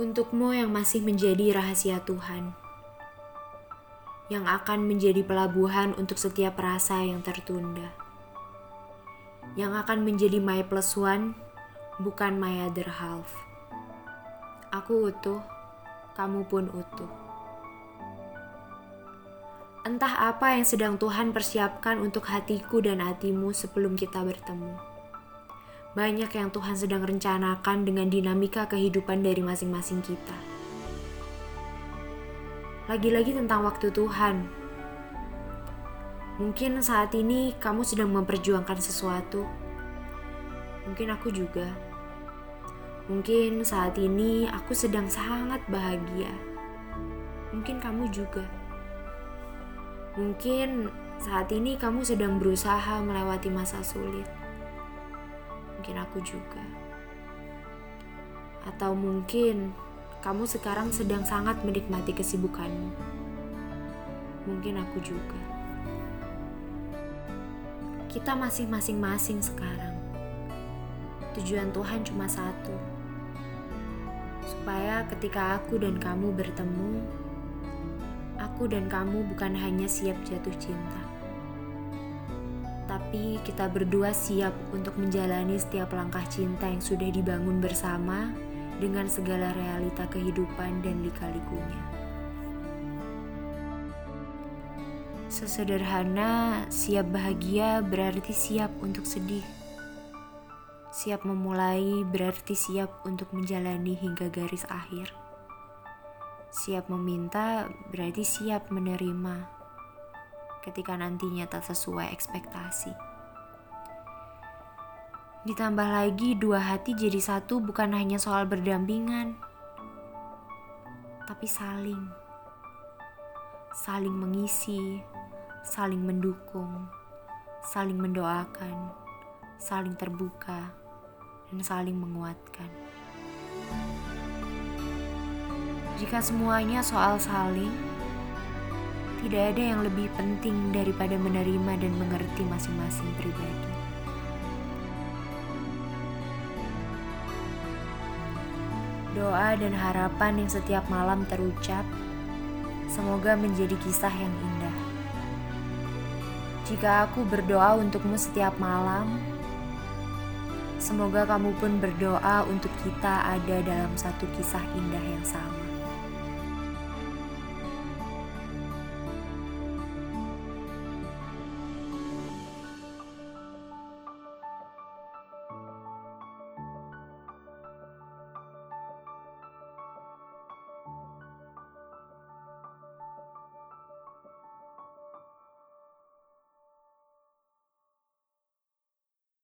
Untukmu 0.00 0.56
yang 0.56 0.72
masih 0.72 1.04
menjadi 1.04 1.60
rahasia 1.60 2.00
Tuhan, 2.00 2.56
yang 4.32 4.48
akan 4.48 4.88
menjadi 4.88 5.20
pelabuhan 5.20 5.92
untuk 6.00 6.16
setiap 6.16 6.56
rasa 6.56 7.04
yang 7.04 7.20
tertunda, 7.20 7.92
yang 9.60 9.76
akan 9.76 10.00
menjadi 10.00 10.40
my 10.40 10.64
plus 10.64 10.96
one, 10.96 11.36
bukan 12.00 12.40
my 12.40 12.64
other 12.64 12.88
half. 12.88 13.28
Aku 14.72 15.12
utuh, 15.12 15.44
kamu 16.16 16.48
pun 16.48 16.72
utuh. 16.72 17.12
Entah 19.84 20.32
apa 20.32 20.56
yang 20.56 20.64
sedang 20.64 20.96
Tuhan 20.96 21.36
persiapkan 21.36 22.00
untuk 22.00 22.24
hatiku 22.24 22.80
dan 22.80 23.04
hatimu 23.04 23.52
sebelum 23.52 24.00
kita 24.00 24.24
bertemu 24.24 24.89
banyak 25.90 26.30
yang 26.30 26.54
Tuhan 26.54 26.78
sedang 26.78 27.02
rencanakan 27.02 27.82
dengan 27.82 28.06
dinamika 28.06 28.70
kehidupan 28.70 29.26
dari 29.26 29.42
masing-masing 29.42 29.98
kita. 30.06 30.38
Lagi-lagi 32.86 33.34
tentang 33.34 33.66
waktu 33.66 33.90
Tuhan. 33.90 34.46
Mungkin 36.38 36.78
saat 36.78 37.10
ini 37.18 37.58
kamu 37.58 37.82
sedang 37.82 38.14
memperjuangkan 38.14 38.78
sesuatu. 38.78 39.42
Mungkin 40.86 41.10
aku 41.10 41.34
juga. 41.34 41.66
Mungkin 43.10 43.66
saat 43.66 43.98
ini 43.98 44.46
aku 44.46 44.70
sedang 44.70 45.10
sangat 45.10 45.58
bahagia. 45.66 46.30
Mungkin 47.50 47.82
kamu 47.82 48.06
juga. 48.14 48.46
Mungkin 50.14 50.86
saat 51.18 51.50
ini 51.50 51.74
kamu 51.74 52.06
sedang 52.06 52.38
berusaha 52.38 53.02
melewati 53.02 53.50
masa 53.50 53.82
sulit 53.82 54.49
mungkin 55.80 55.96
aku 55.96 56.20
juga. 56.20 56.60
Atau 58.68 58.92
mungkin 58.92 59.72
kamu 60.20 60.44
sekarang 60.44 60.92
sedang 60.92 61.24
sangat 61.24 61.56
menikmati 61.64 62.12
kesibukanmu. 62.12 62.92
Mungkin 64.44 64.76
aku 64.76 65.00
juga. 65.00 65.40
Kita 68.12 68.36
masih 68.36 68.68
masing-masing 68.68 69.40
sekarang. 69.40 69.96
Tujuan 71.40 71.72
Tuhan 71.72 72.04
cuma 72.04 72.28
satu. 72.28 72.76
Supaya 74.44 75.08
ketika 75.08 75.56
aku 75.56 75.80
dan 75.80 75.96
kamu 75.96 76.36
bertemu, 76.36 77.00
aku 78.36 78.68
dan 78.68 78.84
kamu 78.84 79.24
bukan 79.32 79.56
hanya 79.56 79.88
siap 79.88 80.20
jatuh 80.28 80.52
cinta 80.60 81.19
tapi 83.00 83.40
kita 83.40 83.64
berdua 83.72 84.12
siap 84.12 84.52
untuk 84.76 84.92
menjalani 85.00 85.56
setiap 85.56 85.96
langkah 85.96 86.20
cinta 86.28 86.68
yang 86.68 86.84
sudah 86.84 87.08
dibangun 87.08 87.56
bersama 87.56 88.28
dengan 88.76 89.08
segala 89.08 89.56
realita 89.56 90.04
kehidupan 90.12 90.84
dan 90.84 91.00
lika-likunya. 91.00 91.80
Sesederhana, 95.32 96.62
siap 96.68 97.08
bahagia 97.08 97.80
berarti 97.80 98.36
siap 98.36 98.68
untuk 98.84 99.08
sedih. 99.08 99.42
Siap 100.92 101.24
memulai 101.24 102.04
berarti 102.04 102.52
siap 102.52 103.00
untuk 103.08 103.32
menjalani 103.32 103.96
hingga 103.96 104.28
garis 104.28 104.68
akhir. 104.68 105.08
Siap 106.52 106.92
meminta 106.92 107.64
berarti 107.88 108.22
siap 108.22 108.68
menerima 108.68 109.59
ketika 110.60 110.96
nantinya 110.96 111.48
tak 111.48 111.64
sesuai 111.64 112.12
ekspektasi. 112.12 112.92
Ditambah 115.40 115.88
lagi 115.88 116.36
dua 116.36 116.60
hati 116.60 116.92
jadi 116.92 117.16
satu 117.16 117.64
bukan 117.64 117.96
hanya 117.96 118.20
soal 118.20 118.44
berdampingan, 118.44 119.40
tapi 121.24 121.48
saling. 121.48 122.12
Saling 123.72 124.12
mengisi, 124.12 125.00
saling 125.64 126.04
mendukung, 126.04 126.84
saling 127.64 127.96
mendoakan, 127.96 128.92
saling 129.56 129.96
terbuka, 129.96 130.68
dan 131.48 131.60
saling 131.64 131.96
menguatkan. 131.96 132.68
Jika 135.96 136.20
semuanya 136.20 136.84
soal 136.84 137.16
saling, 137.16 137.89
tidak 139.20 139.52
ada 139.52 139.62
yang 139.62 139.80
lebih 139.84 140.08
penting 140.16 140.72
daripada 140.72 141.12
menerima 141.20 141.72
dan 141.76 141.92
mengerti 142.00 142.42
masing-masing 142.48 143.08
pribadi. 143.20 143.68
Doa 149.12 149.52
dan 149.60 149.76
harapan 149.76 150.40
yang 150.40 150.48
setiap 150.48 150.88
malam 150.88 151.28
terucap, 151.28 151.84
semoga 152.88 153.36
menjadi 153.36 153.76
kisah 153.84 154.14
yang 154.14 154.32
indah. 154.32 154.76
Jika 156.64 157.04
aku 157.04 157.26
berdoa 157.28 157.76
untukmu 157.76 158.16
setiap 158.16 158.56
malam, 158.56 159.20
semoga 160.80 161.28
kamu 161.28 161.52
pun 161.60 161.76
berdoa 161.76 162.48
untuk 162.48 162.72
kita 162.80 163.36
ada 163.36 163.56
dalam 163.60 163.92
satu 164.00 164.24
kisah 164.38 164.64
indah 164.78 165.04
yang 165.04 165.26
sama. 165.28 165.59